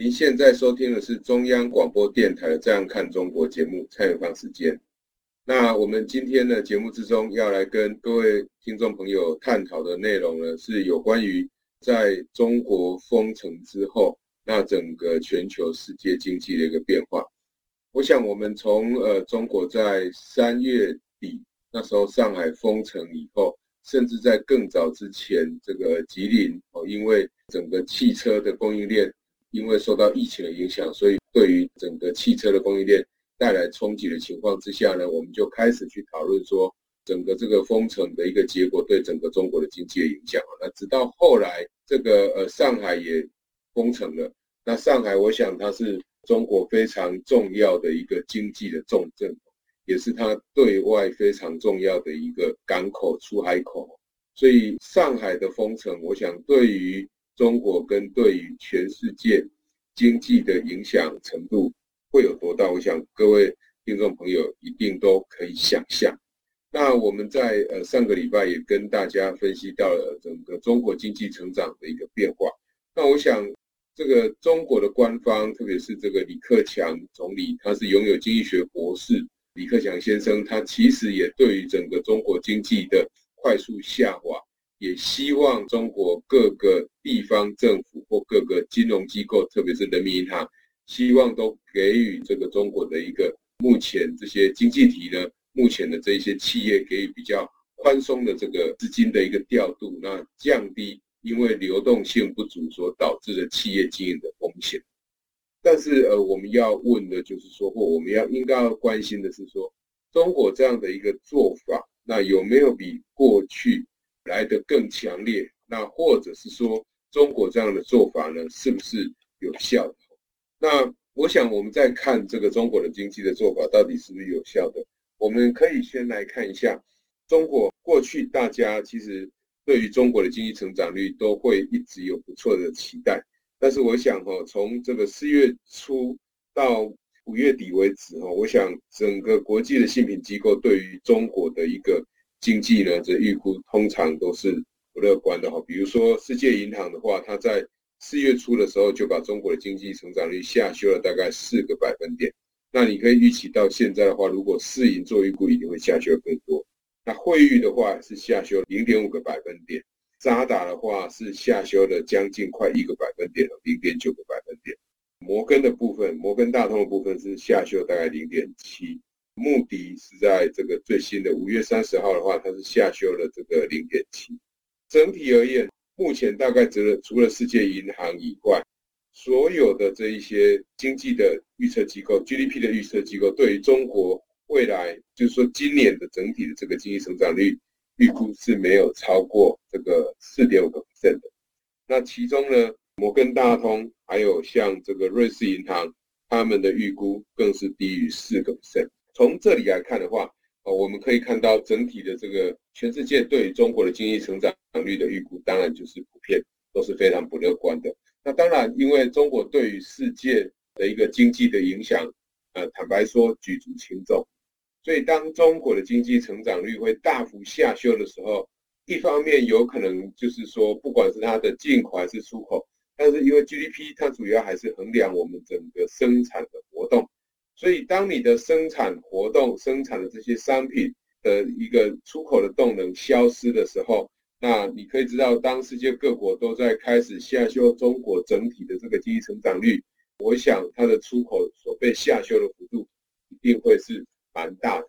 [0.00, 4.80] 您现在收听的是中央广播电台的《这样看中国》节目，蔡明芳时间。
[5.44, 11.46] 那我们今天的节目之中要来跟各位听众朋友探讨的内容呢，是有关于
[11.82, 17.22] 在中国封城之后，那整个全球世界经济的一个变化。
[17.92, 23.54] 我想我们从呃中国在三月底那时候上海封城以后，
[23.84, 29.12] 甚至在更早之前，这个吉林哦，因为整个汽车的供应链
[29.50, 33.04] 因为受到疫情的影响，所以对于整个汽车的供应链。
[33.38, 36.70] 带来冲击的情况之下呢，我们就开始去讨论说，
[37.06, 40.42] 整个这个封城的一个结果对整个中国的经济的影响。
[40.60, 43.26] 那直到后来，这个呃上海也
[43.72, 44.30] 封城了。
[44.62, 49.34] 那上海，我想它是中国非常重要的一个经济的重镇，
[49.86, 53.88] 也是它对外非常重要的一个港口出海口。
[54.34, 59.46] 所以上海的封城，我想对于中国跟对于全世界
[59.94, 61.72] 经济的影响程度。
[62.12, 62.68] 会有多大？
[62.68, 66.12] 我想各位听众朋友一定都可以想象。
[66.72, 72.48] 那我们在呃上个礼拜也跟大家分析到了整个中国经济成长的一个变化。
[72.96, 73.48] 那我想
[73.94, 79.24] 这个中国的官方，特别是这个李克强总理，他是拥有经济学博士。
[79.54, 84.36] 李克强先生他其实也对于整个中国经济的快速下滑，
[84.80, 90.48] 也希望中国各个地方政府或各个金融机构，特别是人民银行。
[90.86, 97.46] 希望都给予这个中国的一个目前这些经济体呢，目前的这些企业给予比较
[97.76, 104.82] 宽松的这个资金的一个调度，那降低因为流动性不足所导致的企业经营的风险。
[105.62, 109.70] 但是呃，我们要问的就是说，或我们要应该要关心的是说，
[110.10, 113.86] 中国这样的一个做法，那有没有比过去
[114.24, 115.50] 来得更强烈？
[115.66, 119.94] 那或者是说，中国这样的做法呢，是不是有效的？
[120.58, 124.84] 那我想，我们在看这个中国的经济的做法到底是不是有效的？
[125.18, 126.82] 我们可以先来看一下
[127.28, 129.30] 中国过去，大家其实
[129.64, 133.22] 对于中国的经济成长率都会一直有不错的期待。
[133.58, 136.16] 但是我想哈，从这个四月初
[136.54, 136.82] 到
[137.24, 142.02] 五月底为止哈，我想整个国际的信评机构对于中国的一个
[142.40, 144.52] 经济呢，这预估通常都是
[144.92, 145.62] 不乐观的哈。
[145.66, 147.64] 比如说世界银行的话，它在
[147.98, 152.32] 四月初的时候就把中国的经济成长率下修了大概四个百分点，
[152.72, 156.64] 那你可以预期到现在的话，如果世银做预估，一定会下修更多。
[157.04, 159.82] 那惠誉的话是下修零点五个百分点，
[160.18, 164.76] 渣打的话是下修了将近快一个百分点，零点九个百分点。
[165.18, 168.98] 摩根的部分，摩根大通的部分是下修大概零点七，
[169.34, 174.38] 穆迪是在这个最新的五月三十号的话，它是下修了这个零点七。
[174.88, 175.68] 整体而言。
[175.96, 178.64] 目前大概除了除了世界银行以外，
[179.12, 187.54] 所有的这一些经济的预测机构、GDP 的预测机构，对于中国未来，就是说今年的整体的这个经济成长率
[187.96, 191.30] 预估是没有超过这个四点五个 percent 的。
[191.86, 195.92] 那其中呢，摩根大通还有像这个瑞士银行，
[196.30, 198.88] 他们的预估更是低于四个 percent。
[199.14, 200.30] 从这里来看的话，
[200.64, 204.54] 呃，我们可以看到整体的这个全世界对于中国的经济成长。
[204.84, 206.40] 率的预估当然就是普遍
[206.72, 207.92] 都是非常不乐观的。
[208.22, 212.08] 那当然，因为中国对于世界的一个经济的影响，
[212.52, 214.24] 呃，坦白说举足轻重。
[214.84, 218.48] 所以当中国的经济成长率会大幅下修的时候，
[218.86, 222.64] 一方面有可能就是说，不管是它的进口还是出口，
[222.96, 227.10] 但是因为 GDP 它主要还是衡量我们整个生产的活动，
[227.60, 230.90] 所以当你的生产活动生产的这些商品
[231.22, 234.10] 的一个出口的动能消失的时候，
[234.40, 239.78] 那你可以知道，当世界各国都在开始下修中国整体的这个经济成长率，
[240.20, 242.88] 我想它的出口所被下修的幅度
[243.28, 244.02] 一定会是
[244.32, 244.86] 蛮大的。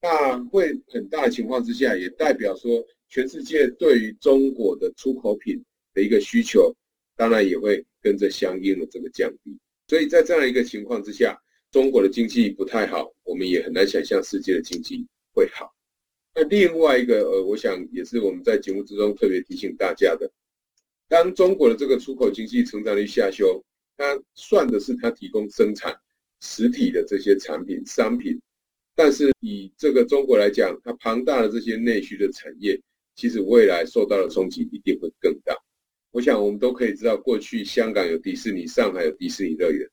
[0.00, 5.60] 那会很大的情况之下，也代表说全世界对于中国的出口品
[5.92, 6.72] 的一个需求，
[7.16, 9.58] 当然也会跟着相应的这个降低。
[9.88, 11.36] 所以在这样一个情况之下，
[11.74, 15.74] 中国的经济不太好，我们也很难想象世界的经济会好。
[16.32, 20.30] 那另外一个呃，我想也是我们在节目之中特别提醒大家的，
[21.08, 23.60] 当中国的这个出口经济成长率下修，
[23.96, 25.92] 它算的是它提供生产
[26.42, 28.40] 实体的这些产品商品，
[28.94, 32.80] 但是以这个中国来讲，它庞大的这些内需的产业，
[33.16, 35.52] 其实未来受到的冲击一定会更大。
[36.12, 39.84] 我想我们都可以知道，过去香港有迪士尼，上海有迪士尼乐园，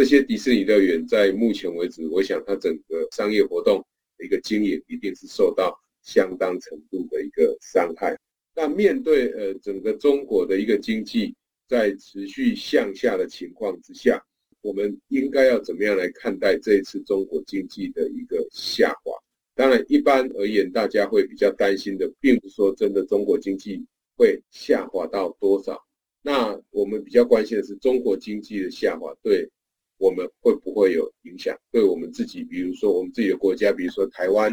[0.00, 3.84] 这些迪士尼乐园在目前为止，我想它整个商业活动
[4.16, 8.18] 的一个经营一定是受到相当程度的一个伤害。
[8.54, 11.34] 那面对呃整个中国的一个经济
[11.68, 14.18] 在持续向下的情况之下，
[14.62, 19.12] 我们应该要怎么样来看待这一次中国经济的一个下滑？
[19.54, 23.84] 当然，一般而言，大家会比较担心的，并不是说真的中国经济
[24.16, 25.78] 会下滑到多少。
[26.22, 29.46] 那我们比较关心的是，中国经济的下滑对
[30.00, 31.56] 我们会不会有影响？
[31.70, 34.52] 对我们自己，比如说我们自己的国家，比如说台湾，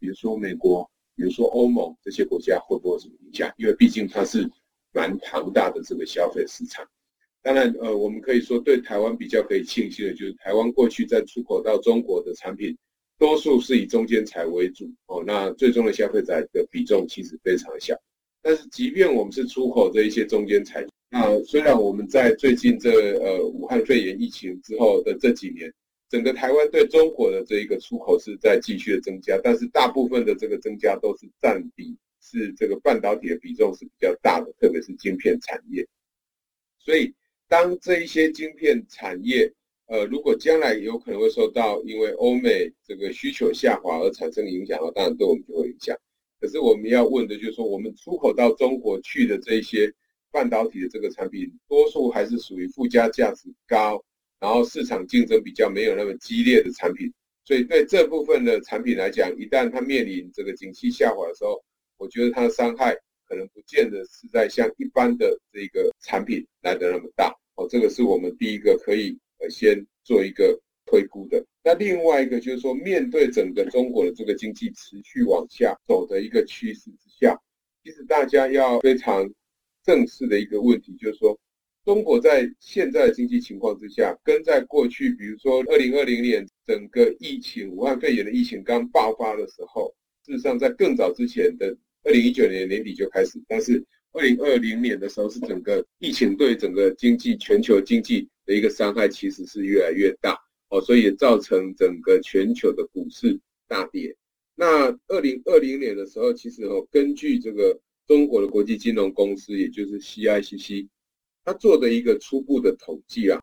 [0.00, 0.90] 比如说美国。
[1.20, 3.52] 比如说欧盟这些国家会不会有什么影响？
[3.56, 4.48] 因为毕竟它是
[4.92, 6.86] 蛮庞大的这个消费市场。
[7.42, 12.78] 当然，呃，我们可以说对台湾比较可以庆幸的就是，台湾过去在出口到中国的产品，
[13.18, 15.24] 多数是以中间材为主哦。
[15.26, 17.96] 那最终的消费者的比重其实非常小。
[18.40, 25.72] 但是，即便我们是出口这一些中间材，那虽然我们在最近这呃武汉肺炎疫情之后的这几年。
[26.10, 35.86] 整个台湾对中国的这一个出口是在继续的增加，但是大部分的这个增加都是占比是这个半导体的比重是比较大的，特别是晶片产业。
[36.78, 37.12] 所以
[37.46, 39.52] 当这一些晶片产业，
[39.84, 45.94] 呃，如果将来有可能会受到因为欧美这个需求下滑而产生影响的话，当然对我们就会影响。
[46.40, 49.92] 可是我们要问的就是说，我们出口到中国去的这一些
[50.30, 54.02] 半导体的这个产品，多数还是属于附加价值高。
[54.40, 57.12] 然后市场竞争比较没有那么激烈的产品，
[57.44, 61.60] 所以对这部分的产品来讲，一旦它面临这个景气下滑的时候，
[61.96, 62.96] 我觉得它的伤害
[63.26, 67.34] 可能不见得是在像一般的这个产品来得那么大。
[67.56, 71.44] 哦，这个是我们第一个可以呃先做一个推估的。
[71.64, 77.36] 那另外一个就是说，面对整个中国的这个经济持续往下走的一个趋势之下，
[77.82, 79.28] 其实大家要非常
[79.88, 81.34] 正视的一个问题就是说。
[81.84, 89.94] 中国在现在的经济情况之下，跟在过去，比如说二零二零年整个疫情，武汉肺炎的疫情刚爆发的时候，
[90.26, 91.74] 事实上在更早之前的
[92.04, 93.82] 二零一九年年底就开始，但是
[94.12, 100.36] 二零二零年的时候是整个疫情对整个经济、全球经济的一个伤害其实是越来越大
[100.68, 104.14] 哦，所以也造成整个全球的股市大跌。
[104.54, 110.88] 那二零二零年的时候，其实哦，根据这个中国的国际金融公司，也就是 CICC。
[111.44, 113.40] 他做的一个初步的统计啊，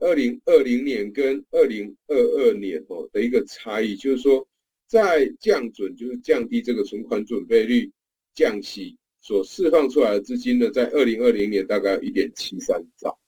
[0.00, 4.46] 二零二零年跟二零二二年哦的一个差异，就是说
[4.86, 7.90] 在降准，就是降低这个存款准备率
[8.34, 13.18] 降息所释放出来的资金呢，在二零二零年大概一点七三兆，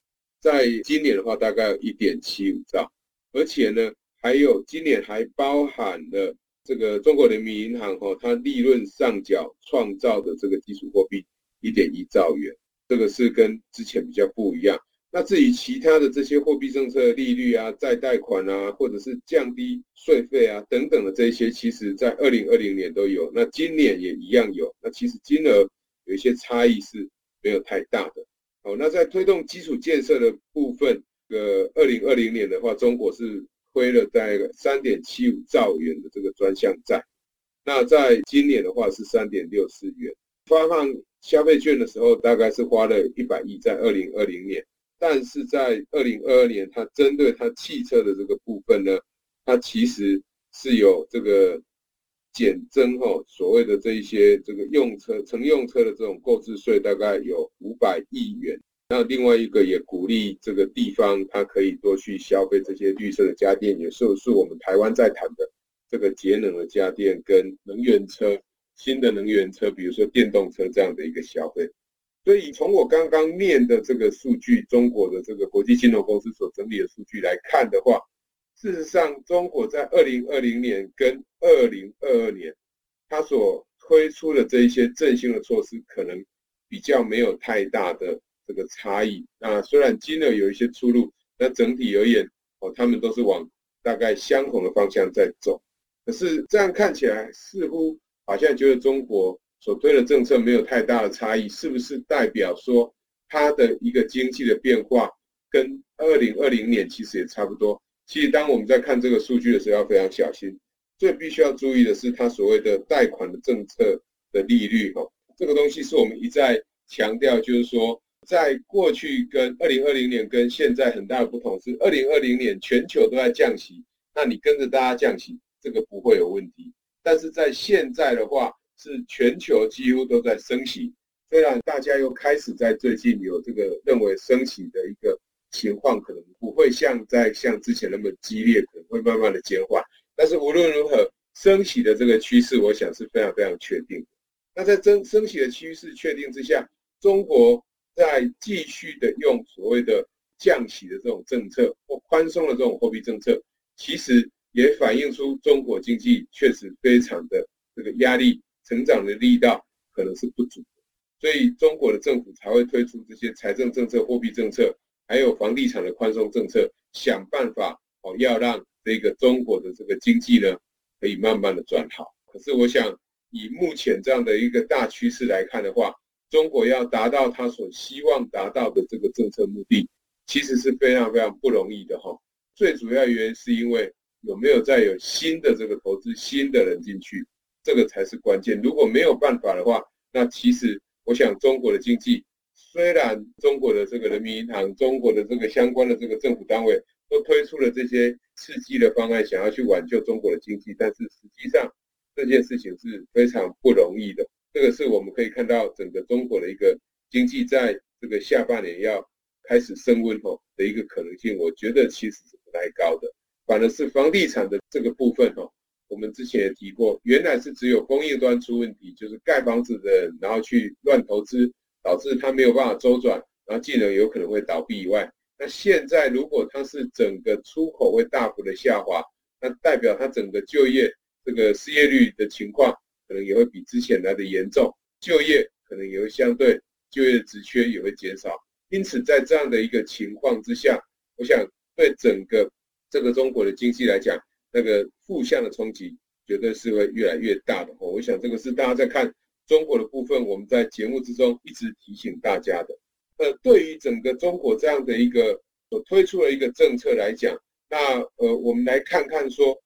[0.40, 2.90] 在今年的话大概一点七五兆，
[3.32, 6.34] 而且呢，还有今年还包含了
[6.70, 11.26] 这个中国人民银行哦，它利润上缴创造的这个基础货币
[11.60, 12.54] 一点一兆元。
[12.86, 14.78] 这个是跟之前比较不一样。
[15.10, 24.72] 那至于其他的这些货币政策利率啊、再贷款啊，或者是降低税费啊等等的这些，其实在二零二零年都有，那今年也一样有。
[24.80, 25.68] 那其实金额
[26.04, 27.08] 有一些差异是
[27.42, 28.24] 没有太大的。
[28.62, 37.04] 好，那在推动基础建设的部分，呃，二零二零年的话，中国是亏了大概三点七五兆元的这个专项债。
[37.64, 40.14] 那在今年的话是三点六四元。
[40.46, 40.88] 发放
[41.20, 44.64] 消费券的时候，大概是花了一百亿，在二零二零年，
[44.98, 48.98] 但是在二零二二年，它针对它汽车的这个部分呢，
[49.44, 50.20] 它其实
[50.52, 51.60] 是有这个
[52.32, 58.58] 减征哈，所谓的这一些这个用车乘用车的这种购置税，大概有五百亿元。
[58.90, 65.48] 那另外一个也鼓励这个地方，它可以多去消费这些绿色的家电，也是是我们台湾在谈的
[65.88, 68.36] 这个节能的家电跟能源车。
[68.74, 71.70] 新的能源车，比如说电动车这样的一个消费，
[72.24, 78.00] 所以从我刚刚念的这个数据，中国的这个国际金融公司所整理的数据来看的话，
[78.56, 82.54] 事实上，中国在二零二零年跟二零二二年，
[83.06, 86.24] 它所推出的这一些振兴的措施，可能
[86.66, 88.18] 比较没有太大的
[88.50, 89.24] 这个差异。
[89.38, 92.28] 那虽然金额有一些出入，那整体而言，
[92.58, 93.48] 哦，他们都是往
[93.82, 95.62] 大概相同的方向在走。
[96.04, 97.98] 可是这样看起来，似乎。
[98.26, 102.94] 好像觉得中国所推的政策没有太大的差异，是不是代表说
[103.28, 105.10] 它的一个经济的变化
[105.50, 107.82] 跟二零二零年其实也差不多？
[108.06, 110.56] 其实当我们在看这个数据的时候要非常小心，
[110.96, 123.84] 最必须要注意的是它所谓的贷款的政策的利率哦，这个东西是我们一再强调，就是说在过去跟二零二零年跟现在很大的不同是，二零二零年全球都在降息，
[124.14, 126.72] 那你跟着大家降息，这个不会有问题。
[127.02, 130.92] 但是在现在的话，是全球几乎都在升息，
[131.30, 135.18] 虽然大家又开始在最近有这个认为升息的一个
[135.50, 139.82] 情况，可能不会像在像之前那么激烈，可能会慢慢的减缓。
[140.14, 144.06] 但是无论如何，升息的这个趋势，我想是非常非常确定的。
[144.54, 146.68] 那在升升息的趋势确定之下，
[147.00, 150.06] 中国在继续的用所谓的
[150.38, 153.40] 降息的这种政策或宽松的这种货币政策，
[153.76, 160.62] 其实也反映出中国经济确实非常的这个压力，成长的力道可能是不足，
[161.20, 164.74] 所以中国的政府才会推出这些财政政策、货币政策，
[165.06, 170.56] 还有房地产的宽松政策，想办法哦要让这个中国的这个经济呢
[171.00, 172.06] 可以慢慢的转好。
[172.32, 172.98] 可是我想。
[173.32, 175.94] 以目前这样的一个大趋势来看的话，
[176.30, 179.88] 中国要达到他所希望达到的这个政策目的，
[180.26, 182.16] 其实是非常非常不容易的哈。
[182.54, 187.26] 最主要原因是因为有没有再有新的这个投资、新的人进去，
[187.64, 188.60] 这个才是关键。
[188.62, 189.82] 如果没有办法的话，
[190.12, 201.70] 那其实我想中国的经济，虽然中国的这个人民银行、中国的这个相关的这个政府单位都推出了这些刺激的方案，想要去挽救中国的经济，但是实际上。
[202.16, 206.76] 这件事情是非常不容易的，这个是我们可以看到整个中国的一个
[207.08, 209.08] 经济在这个下半年要
[209.44, 213.12] 开始升温吼的一个可能性，我觉得其实是不太高的。
[213.46, 215.52] 反而是房地产的这个部分吼，
[215.88, 221.52] 我们之前也提过，原来是只有供应端出问题，就是盖房子的然后去乱投资，
[221.82, 229.02] 导致他没有办法周转，然后技能有可能会倒闭以外，那现在如果它是整个出口会大幅的下滑，
[229.40, 230.92] 那代表它整个就业。
[231.22, 232.74] 这个失业率的情况
[233.10, 236.56] 可能也会比之前来的严重，就业可能也会相对
[236.92, 238.38] 就业职缺也会减少，
[238.68, 240.80] 因此在这样的一个情况之下，
[241.16, 242.48] 我想对整个
[242.88, 244.16] 这个中国的经济来讲，
[244.52, 247.74] 那个负向的冲击绝对是会越来越大的。
[247.80, 249.12] 我想这个是大家在看
[249.48, 252.78] 中国的部分，我们在节目之中一直提醒大家的。
[253.16, 255.36] 呃，对于整个中国这样的一个
[255.68, 257.36] 所推出的一个政策来讲，
[257.68, 259.60] 那呃，我们来看看说。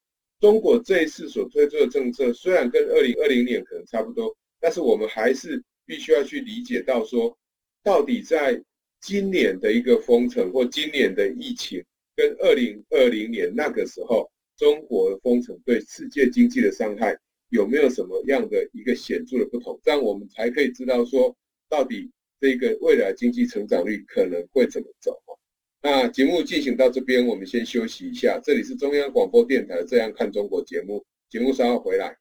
[0.45, 7.35] 中国这一次所推出的政策，虽然跟二零二零年可能差不多，但是我们还是必须要去理解到说，
[7.83, 8.63] 到底在
[9.01, 11.83] 今年的一个封城或今年的疫情，
[12.15, 21.35] 跟二零二零年那个时候中国的封城对世界经济的伤害有没有什么样的一个显著的不同，这样我们才可以知道说，
[21.71, 25.19] 到底这个未来经济成长率可能会怎么走。
[25.87, 28.41] 那节目进行到这边，我们先休息一下。
[28.43, 32.17] 这里是中央广播电台《这样看中国》节目，节目稍后回来。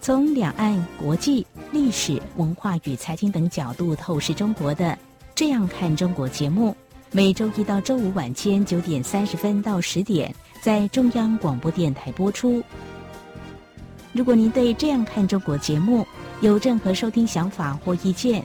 [0.00, 4.86] 从两岸、国际、历史文化与财经等角度透视中国的
[5.36, 6.74] 《这样看中国》节目，
[7.12, 12.60] 每周一到周五晚间九点三十分到十点在中央广播电台播出。
[14.12, 16.04] 如果您对《这样看中国》节目
[16.40, 18.44] 有任何收听想法或意见，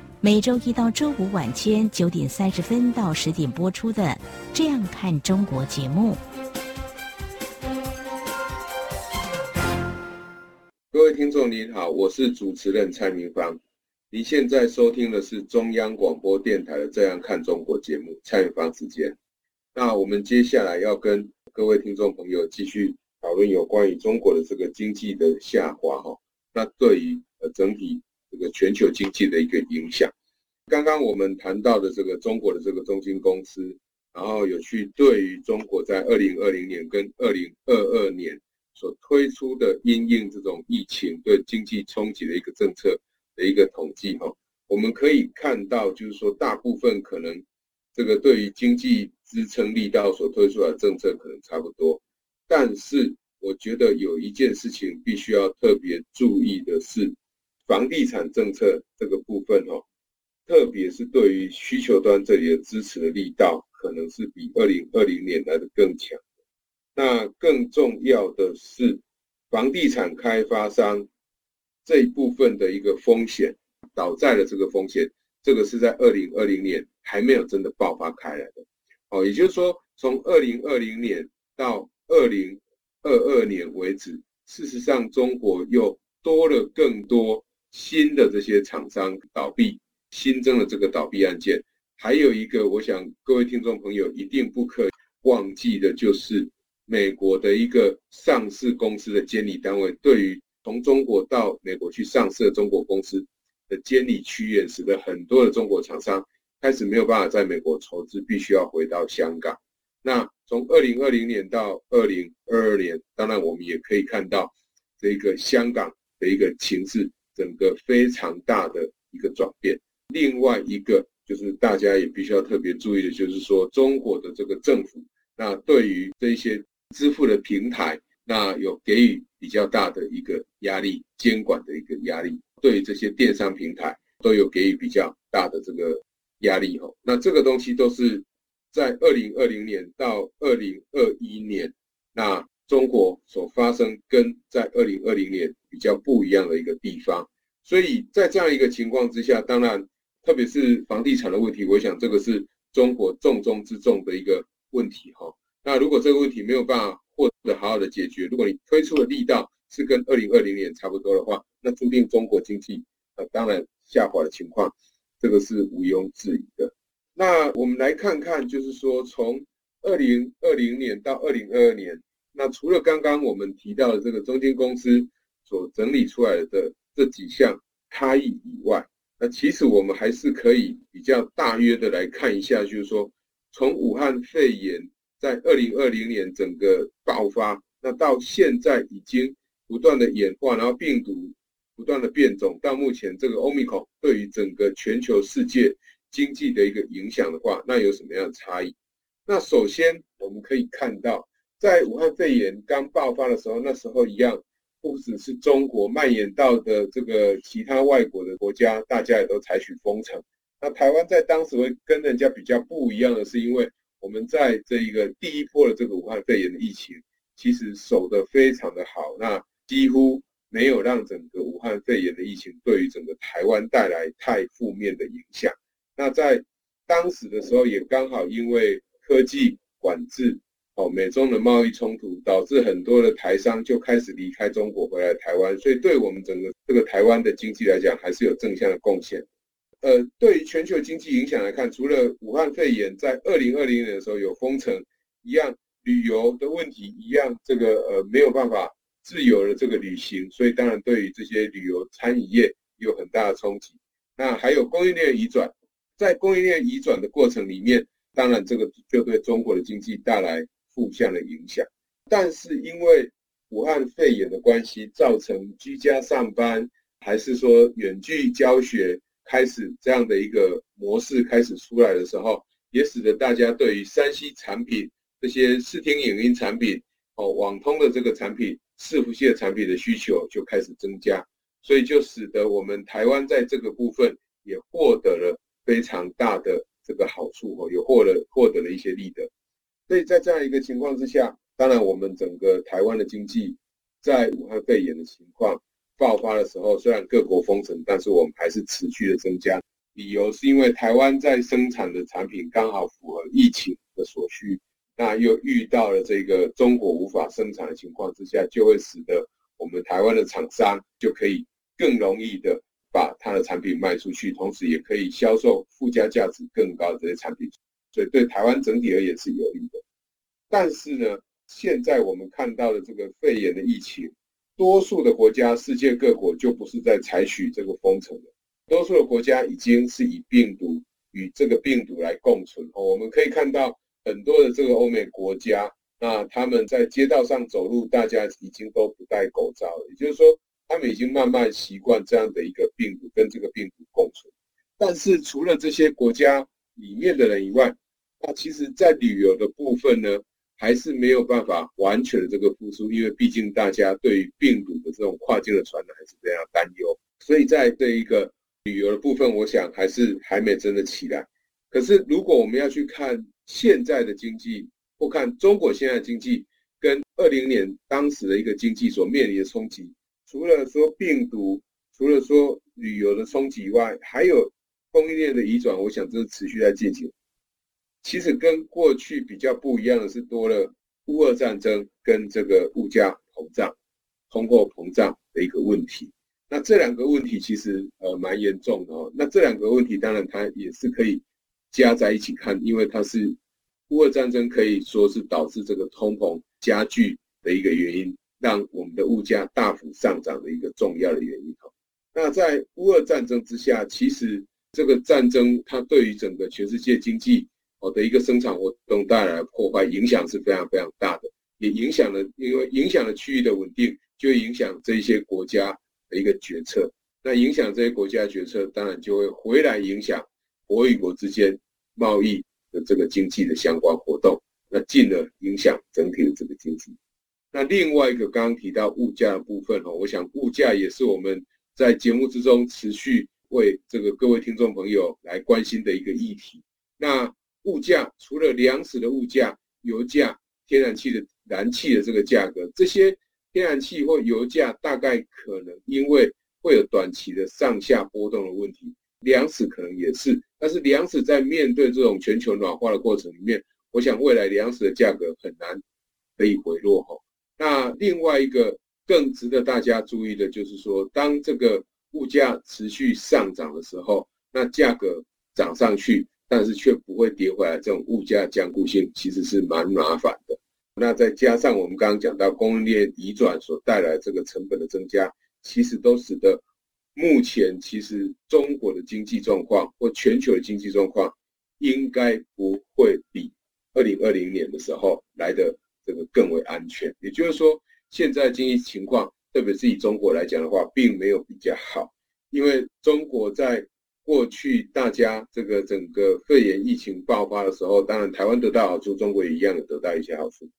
[0.23, 4.03] 每周一到周五晚间九点三十分到十点播出的
[4.53, 6.15] 《这样看中国》节目。
[10.91, 13.59] 各位听众您好，我是主持人蔡明芳。
[14.11, 19.11] 您现在收听的是中央广播电台的《这样看中国》节目，蔡明芳时间。
[19.73, 26.15] 那我们接下来要跟各位听众朋友继续讨论有关于中国的这个经济的下滑哈。
[26.53, 27.99] 那对于呃整体。
[28.31, 30.09] 这个全球经济的一个影响。
[30.67, 33.75] 刚刚我们谈到的这个中国的这个中芯公司，
[34.13, 38.39] 然后有去对于中国在二零二零年跟二零二二年
[38.73, 42.97] 所推出的因应这种疫情对经济冲击的一个政策
[43.35, 44.33] 的一个统计哈，
[44.67, 47.43] 我们可以看到，就是说大部分可能
[47.93, 52.01] 这个对于经济支撑力道所推出来的政策可能差不多，
[52.47, 57.13] 但是我觉得有一件事情必须要特别注意的是。
[57.71, 59.81] 房地产政策这个部分哦，
[60.45, 66.19] 特别是对于需求端这里的支持的力道，可能是比二零二零年来的更强。
[66.93, 68.99] 那更重要的是，
[69.49, 71.07] 房地产开发商
[71.85, 73.55] 这一部分的一个风险，
[73.95, 75.09] 倒债的这个风险，
[75.41, 78.65] 这个是在二零二零年还没有真的爆发开来的。
[79.11, 81.25] 哦，也就是说，从二零二零年
[81.55, 82.59] 到二零
[83.03, 89.79] 二二年为止，事实上中国又多了更多新的这些厂商倒闭，
[90.11, 91.61] 新增了这个倒闭案件。
[91.95, 94.89] 还有一个，我想各位听众朋友一定不可
[95.21, 96.47] 忘记的，就是
[96.85, 103.25] 美国的一个上市公司的监理单位，对于从中国到美国去上市的中国公司
[103.69, 106.25] 的监理屈原，使得很多的中国厂商
[106.59, 109.57] 开始没有办法在美国筹资，必须要回到香港。
[110.01, 114.51] 那从二零二零年到二零二二年，当然我们也可以看到
[114.99, 117.09] 这个香港的一个情势，
[117.41, 119.79] 整个非常大的一个转变。
[120.09, 121.03] 另外一个。
[121.23, 125.01] 就是大家也必须要特别注意的，就是说中国的这个政府，
[125.37, 126.61] 那对于这些
[126.93, 135.97] 支付的平台，那有给予比较大的一个压力，监管的一个压力，对于这些电商平台都有给予比较大的这个
[136.39, 136.93] 压力哦。
[137.01, 138.21] 那这个东西都是
[138.73, 141.73] 在二零二零年到二零二一年，
[142.11, 147.29] 那中国所发生跟在二零二零年比较不一样的一个地方，
[147.63, 149.85] 所以在这样一个情况之下，当然。
[150.23, 155.33] 特别是房地产的问题，我想这个是中国重中之重的一个问题哈。
[155.63, 162.83] 那如果这个问题没有办法获得好好的解决，如果你推出的力道是跟二零二零年差不多的话，那注定中国经济
[163.15, 164.71] 呃当然下滑的情况，
[165.19, 166.71] 这个是毋庸置疑的。
[167.15, 169.43] 那我们来看看，就是说从
[169.81, 171.99] 二零二零年到二零二二年，
[172.33, 175.07] 那除了刚刚我们提到的这个中金公司
[175.43, 178.85] 所整理出来的这几项差异以外，
[179.19, 183.11] 那其实我们还是可以比较大约的来看一下，就是说，
[183.51, 184.81] 从武汉肺炎
[185.19, 189.35] 在二零二零年整个爆发，那到现在已经
[189.67, 191.31] 不断的演化，然后病毒
[191.75, 195.75] 不断的变种，到目前这个奥密克对于整个全球世界
[196.09, 198.75] 经济的一个影响的话，那有什么样的差异？
[199.25, 201.27] 那首先我们可以看到，
[201.61, 204.43] 在武汉肺炎刚爆发的时候，那时候一样。
[204.83, 210.19] 不只是中国蔓延到的这个其他外国的国家，大家也都采取封城。
[210.59, 213.69] 那台湾在当时会跟人家比较不一样的是，因为
[213.99, 216.95] 我们在这一个第一波的这个武汉肺炎的疫情，
[217.35, 220.19] 其实守得非常的好，那几乎
[220.49, 225.53] 没有让整个武汉肺炎的疫情对于整个台湾带来太负面的影响。
[225.95, 226.43] 那在
[226.87, 230.39] 当时的时候，也刚好因为科技管制。
[230.89, 239.25] 美中的贸易冲突导致很多的台商就开始离开中国回来台湾，所以对我们整个这个台湾的经济来讲，还是有正向的贡献。
[239.81, 244.73] 呃，对于全球经济影响来看，除了武汉肺炎在二零二零年的时候有封城
[245.23, 248.69] 一样，旅游的问题一样，这个呃没有办法
[249.03, 253.73] 自由的这个旅行，所以当然对于这些旅游餐饮业有很大的冲击。
[254.15, 255.51] 那还有供应链移转，
[255.97, 260.45] 在供应链移转的过程里面，当然这个就对中国的经济带来。
[260.73, 261.65] 负向的影响，
[262.09, 263.09] 但是因为
[263.49, 276.81] 武汉肺炎的关系，造成居家上班还是说远距教学开始这样的一个模式开始出来的时候，也使得大家对于山西产品这些视听影音产品
[277.15, 281.25] 哦，网通的这个产品伺服器的产品的需求就开始增加，
[281.61, 289.29] 所以就使得我们台湾在这个部分也获得了非常大的这个好处哦，也获得获得了一些利得。
[289.91, 293.57] 所以在这样一个情况之下，当然我们整个台湾的经济
[294.01, 295.61] 在武汉肺炎的情况
[295.97, 299.59] 爆发的时候，虽然各国封城，但是我们还是持续的增加。
[299.95, 304.57] 理由是因为台湾在生产的产品刚好符合疫情的所需，
[304.95, 309.27] 那又遇到了这个中国无法生产的情况之下，就会使得
[309.57, 311.45] 我们台湾的厂商就可以
[311.77, 312.57] 更容易的
[312.93, 317.51] 把它的产品卖出去，同时也可以销售附加价值更高的这些产品。
[317.91, 319.79] 所以对台湾整体而言是有利的，
[320.49, 324.09] 但是呢，现在我们看到的这个肺炎的疫情，
[324.55, 328.29] 多数的国家，世界各国就不是在采取这个封城的，
[328.67, 332.65] 多数的国家已经是以病毒与这个病毒来共存。
[332.73, 340.25] 哦，我们可以看到很多的这个欧美国家，那他们在街道上走路，大家已经都不戴口罩了，也就是说，
[340.67, 344.31] 他们已经慢慢习惯这样的一个病毒跟这个病毒共存。
[344.77, 347.75] 但是除了这些国家里面的人以外，
[348.23, 350.19] 那其实，在旅游的部分呢，
[350.57, 358.31] 还是没有办法完全的这个复苏，因为毕竟大家对于病毒的这种跨境的传染还是非常担忧，所以在这一个
[358.65, 361.25] 旅游的部分，我想还是还没真的起来。
[361.69, 364.67] 可是，如果我们要去看现在的经济，
[364.99, 366.45] 或看中国现在经济
[366.79, 369.91] 跟二零年当时的一个经济所面临的冲击，
[370.27, 371.59] 除了说病毒，
[371.97, 374.51] 除了说旅游的冲击以外，还有
[374.91, 377.11] 供应链的移转，我想这是持续在进行。
[378.03, 380.73] 其实跟过去比较不一样的是，多了
[381.05, 383.75] 乌俄战争跟这个物价膨胀、
[384.29, 386.11] 通货膨胀的一个问题。
[386.49, 389.11] 那这两个问题其实呃蛮严重的哦。
[389.15, 391.21] 那这两个问题当然它也是可以
[391.71, 393.33] 加在一起看，因为它是
[393.89, 401.71] 乌俄战争可以说是导致这个通膨加剧的一个原因，让我们的物价大幅上涨的一个重要的原因哈。
[402.13, 407.47] 那在乌俄战争之下，其实这个战争它对于整个全世界经济
[407.81, 415.77] 哦的一个生产活动带来破坏影响是非常非常大的，也影响了，因为影响了区域的稳定，就会影响这一些国家
[416.09, 416.89] 的一个决策。
[417.23, 420.25] 那影响这些国家决策，当然就会回来影响
[420.65, 421.55] 国与国之间
[421.93, 426.95] 贸易的这个经济的相关活动，那进而影响整体的这个经济。
[427.51, 436.63] 那另外一个刚刚提到物价的部分哦，我想物价也是我们在节目之中持续为这个各位听众朋友来关心的一个议题。
[436.97, 437.31] 那
[437.63, 443.15] 物价除了粮食的物价、油价、天然气的燃气的这个价格，这些
[443.53, 450.41] 天然气或油价大概可能因为会有短期的上下波动的问题，粮食可能也是。
[450.57, 455.81] 但是粮食在面对这种全球暖化的过程里面，我想未来粮食的价格很难
[456.37, 457.15] 可以回落哈。
[457.57, 466.27] 那另外一个更值得大家注意的就是说，当这个物价持续上涨的时候，那价格涨上去。
[466.51, 470.59] 但是却不会跌回来，这种物价僵固性其实是蛮麻烦的。
[470.95, 476.61] 那再加上我们刚刚讲到供应链移转所带来这个成本的增加，其实都使得
[477.13, 481.33] 目前其实中国的经济状况或全球的经济状况
[481.77, 483.49] 应该不会比
[483.93, 485.73] 二零二零年的时候来的
[486.05, 487.15] 这个更为安全。
[487.21, 492.13] 也就是说，现在经济情况，特别是以中国来讲的话，并没有比较好，
[492.49, 493.87] 因为中国在
[494.23, 500.69] 过去大家这个整个肺炎疫情爆发的时候，当然台湾得到好处，中国也一样的得到一些好处。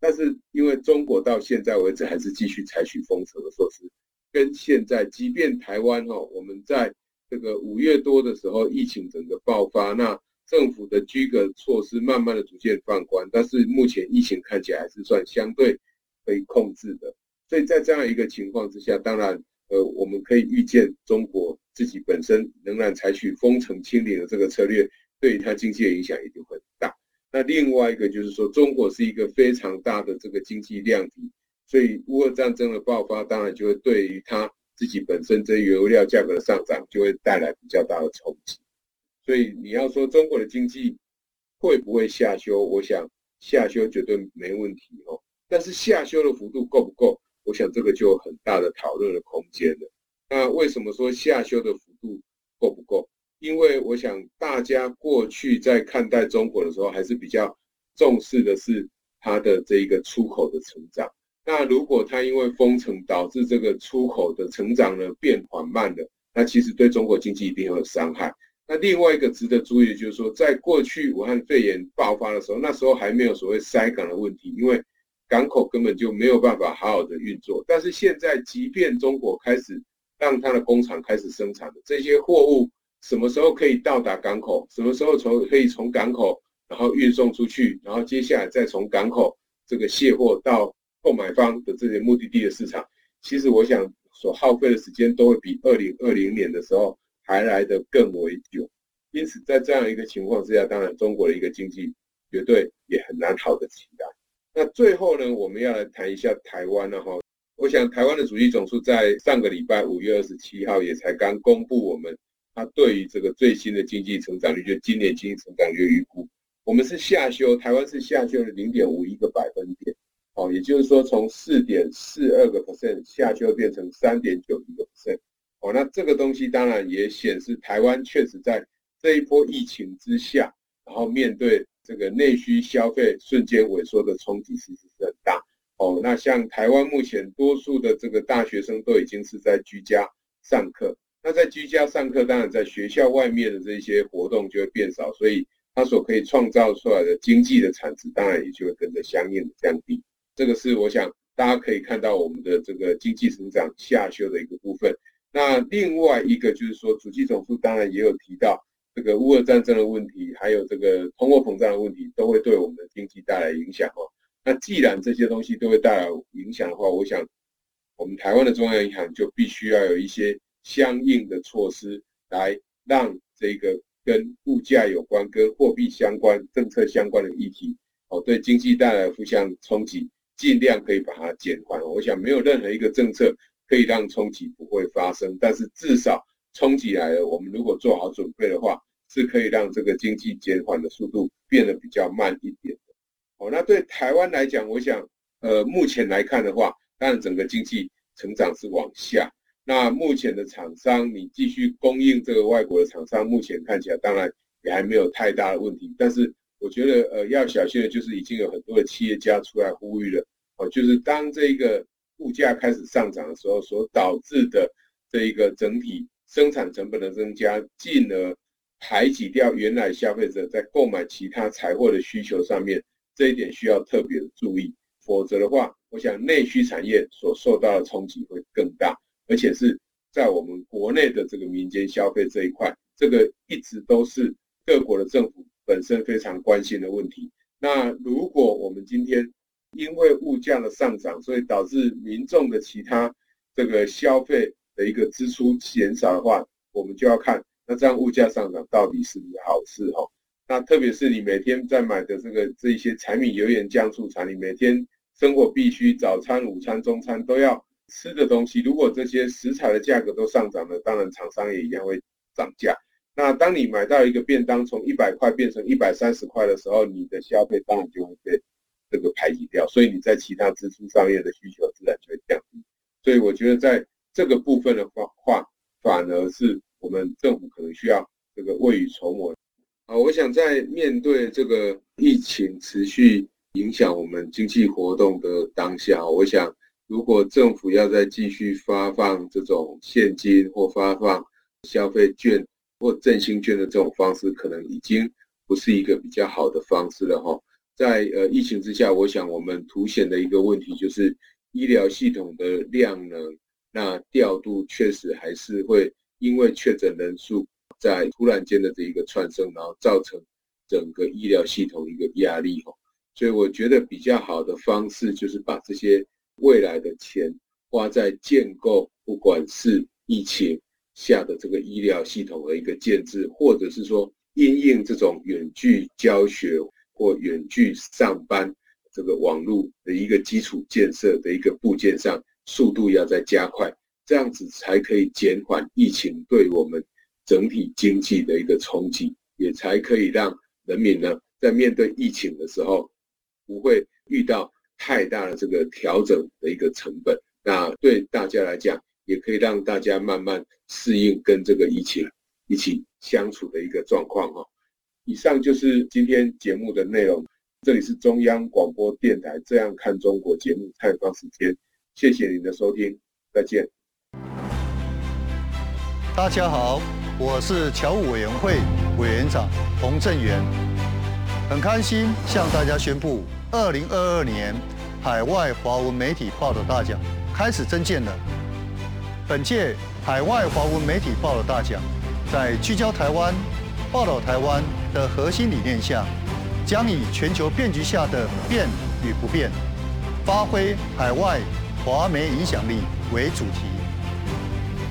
[0.00, 3.88] 但是因为中国到现在为止还是继续采取封城的措施，
[4.32, 6.92] 跟现在即便台湾哈，我们在
[7.28, 15.78] 这个五月多的时候疫情整个爆发，那政府的居隔措施慢慢的逐渐放宽，但是目前疫情看起来还是算相对
[16.24, 17.14] 可以控制的。
[17.48, 21.58] 所以在这样一个情况之下，当然呃我们可以预见中国。
[21.74, 24.84] 自己本身仍然采取封城清零的这个策略，
[25.20, 26.92] 对于它经济的影响一定会很大。
[27.30, 31.30] 那另外一个就是说，中国是一个非常大的这个经济量体，
[31.68, 38.58] 所以乌俄战争的爆发，当然就会对于它自己本身这原油料价格的上涨，就会带来比较大的冲击。
[39.24, 40.96] 所以你要说中国的经济
[41.60, 45.22] 会不会下修，我想下修绝对没问题哦。
[45.46, 49.90] 但是下修的幅度够不够，我想这个就有很大的讨论的空间了。
[50.28, 52.20] 那为什么说下修的幅度
[52.60, 53.08] 够不够？
[53.38, 57.56] 因为我想大家过去在看待中国的时候，还是比较
[57.96, 58.86] 重视的是
[59.18, 61.10] 它的这一个出口的成长。
[61.46, 68.30] 那如果它因为封城导致这个出口的成长呢变缓慢了，那其实对中国经济一定有伤害。
[68.66, 74.82] 那另外一个值得注意的就是说，在过去武汉肺炎爆发的时候，那时候还没有所谓塞港的问题，因为
[75.28, 77.62] 港口根本就没有办法好好的运作。
[77.66, 79.80] 但是现在，即便中国开始
[80.18, 82.68] 让它的工厂开始生产的这些货物，
[83.02, 84.66] 什么时候可以到达港口？
[84.70, 87.80] 什么时候从可以从港口然后运送出去？
[87.84, 89.36] 然后接下来再从港口
[89.66, 92.84] 这个卸货到购买方的这些目的地的市场？
[93.22, 98.68] 其实我想所耗费的时间都会比二零二零年的时候还来得更为久。
[99.10, 101.94] 因此，在这样一个情况之下，当然中国的一个经济
[102.30, 104.06] 绝对也很难好的起来。
[104.58, 107.16] 那最后呢，我们要来谈一下台湾了哈。
[107.54, 112.18] 我想，台湾的主席总处在上个礼拜五月二十七号也才刚公布我们
[112.56, 116.26] 它对于这个最新的经济成长率，就今年经济成长率预估，
[116.64, 119.94] 我们是下修，台湾是下修了零点五一个百分点，
[120.34, 125.20] 哦，也就是说从四点四二个 percent 下修变成三点九一个 percent，
[125.60, 128.66] 哦，那这个东西当然也显示台湾确实在
[129.00, 130.52] 这一波疫情之下，
[130.84, 135.40] 然后面对这个内需消费瞬间萎缩的冲击，其实是很大。
[135.78, 140.06] 哦，那像台湾目前多数的这个大学生都已经是在居家
[140.42, 150.02] 上课，那在居家上课，当然在学校外面的这些活动就会变少，所以它所可以创造出来的经济的产值，当然也就会跟着相应的降低。
[150.36, 154.94] 这个是我想大家可以看到我们的这个经济成长下修的一个部分。
[155.32, 158.62] 那另外一个就是说，主计总处当然也有提到
[158.98, 164.02] 这个乌俄战争的问题，还有这个通货膨胀的问题，都会对我们的经济带来影响哦。
[164.44, 167.24] 那既然这些东西都会带来影响的话，我想
[167.94, 177.76] 我们台湾的中央银行就必须要有一些相应的措施，来让这个跟物价有关、跟货币相关、政策相关的议题，
[178.08, 181.80] 哦，对经济带来负向冲击，尽量可以把它减缓。
[181.80, 183.32] 我想没有任何一个政策
[183.68, 186.20] 可以让冲击不会发生，但是至少
[186.52, 192.94] 冲击来了，我们如果做好准备的话，是可以让这个经济减缓的速度变得比较慢一点的。
[193.38, 195.08] 哦，那对台湾来讲，我想，
[195.40, 199.30] 呃，目前来看的话，当然整个经济成长是往下。
[199.64, 204.30] 那目前的厂商，你继续供应这个外国的厂商，目前看起来当然
[204.62, 205.94] 也还没有太大的问题。
[205.98, 211.84] 但是我觉得，呃，要小心的就是已经有很多的企业家出来呼吁了，哦，就是当这个
[212.16, 214.68] 物价开始上涨的时候，所导致的
[215.12, 218.36] 这一个整体生产成本的增加，进而
[218.80, 222.82] 排挤掉原来消费者在购买其他财货的需求上面，
[223.14, 224.74] 这一点需要特别的注意。
[225.00, 228.96] 否则的话，我想内需产业所受到的冲击会更大。
[229.30, 229.78] 而且是
[230.10, 237.30] 在我们国内的这个民间消费这一块，这个一直都是各国的政府本身非常关心的问题。
[237.58, 239.30] 那如果我们今天
[239.76, 243.14] 因为物价的上涨，所以导致民众的其他
[243.54, 250.04] 这个消费的一个支出减少的话，我们就要看那这样物价上涨到底是不是好事哈？
[250.48, 254.84] 那特别是你每天在买的这个这一些柴米油盐酱醋茶，你每天
[255.16, 257.64] 生活必须早餐、午餐、中餐都要。
[257.90, 261.98] 吃的东西，如果这些食材的价格都上涨了，当然厂商也一样会
[262.34, 262.76] 涨价。
[263.14, 268.38] 那当你买到一个便当从一百块变成一百三十块的时候，你的消费当然就会被
[268.90, 272.62] 这个排挤掉，所以你在其他支出上面的需求自然就会降低。
[273.02, 275.42] 所以我觉得在这个部分的话，
[275.80, 279.34] 反而是我们政府可能需要这个未雨绸缪。
[279.86, 286.54] 啊，我想在面对这个疫情持续影响我们经济活动的当下，我想。
[286.90, 291.22] 如果政府要再继续发放这种现金或发放
[291.64, 292.42] 消费券
[292.78, 295.06] 或振兴券的这种方式，可能已经
[295.46, 297.38] 不是一个比较好的方式了哈。
[297.76, 301.14] 在呃疫情之下，我想我们凸显的一个问题就是
[301.52, 303.20] 医疗系统的量能，
[303.70, 307.46] 那调度确实还是会因为确诊人数
[307.78, 310.20] 在突然间的这一个窜升，然后造成
[310.68, 312.72] 整个医疗系统一个压力哈。
[313.14, 316.04] 所以我觉得比较好的方式就是把这些。
[316.40, 317.34] 未来的钱
[317.68, 320.56] 花在建构，不管是疫情
[320.94, 326.60] 下的这个医疗系统的一个建制，或者是说因应这种远距教学
[326.92, 328.54] 或远距上班
[328.92, 333.68] 这个网络的一个基础建设的一个部件上，速度要再加快，
[334.08, 336.82] 这样子才可以减缓疫情对我们
[337.26, 342.90] 整体经济的一个冲击，也才可以让人民呢在面对疫情的时候
[343.46, 344.50] 不会遇到。
[344.80, 352.08] 太大的这个调整的一个成本，那对大家来讲，也可以让大家慢慢适应跟这个疫情
[352.46, 354.46] 一起相处的一个状况哈。
[355.04, 357.26] 以上就是今天节目的内容，
[357.62, 361.56] 这里是中央广播电台《这样看中国》节目采访时间，
[361.96, 362.96] 谢谢您的收听，
[363.32, 363.68] 再见。
[366.18, 366.80] 大家好，
[367.16, 368.56] 我是侨务委员会
[368.98, 369.48] 委员长
[369.80, 370.42] 洪正元，
[371.48, 373.22] 很开心向大家宣布。
[373.52, 374.52] 二零二二年
[375.00, 376.98] 海外华文媒体报道大奖
[377.32, 378.12] 开始征件了。
[379.28, 381.80] 本届海外华文媒体报道大奖，
[382.32, 383.32] 在聚焦台湾、
[383.92, 384.60] 报道台湾
[384.92, 386.04] 的核心理念下，
[386.66, 388.66] 将以全球变局下的变
[389.04, 389.52] 与不变，
[390.26, 391.38] 发挥海外
[391.84, 392.80] 华媒影响力
[393.12, 393.70] 为主题，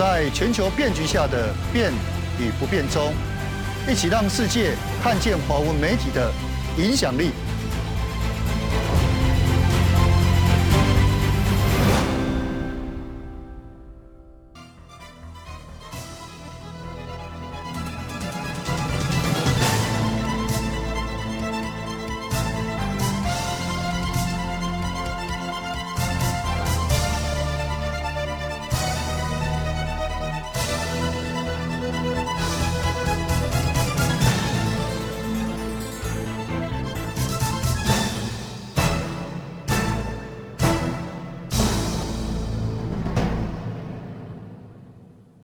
[0.00, 1.92] 在全球变局下的变
[2.38, 3.12] 与不变中。
[3.86, 6.32] 一起让世界看见华文媒体的
[6.78, 7.32] 影响力。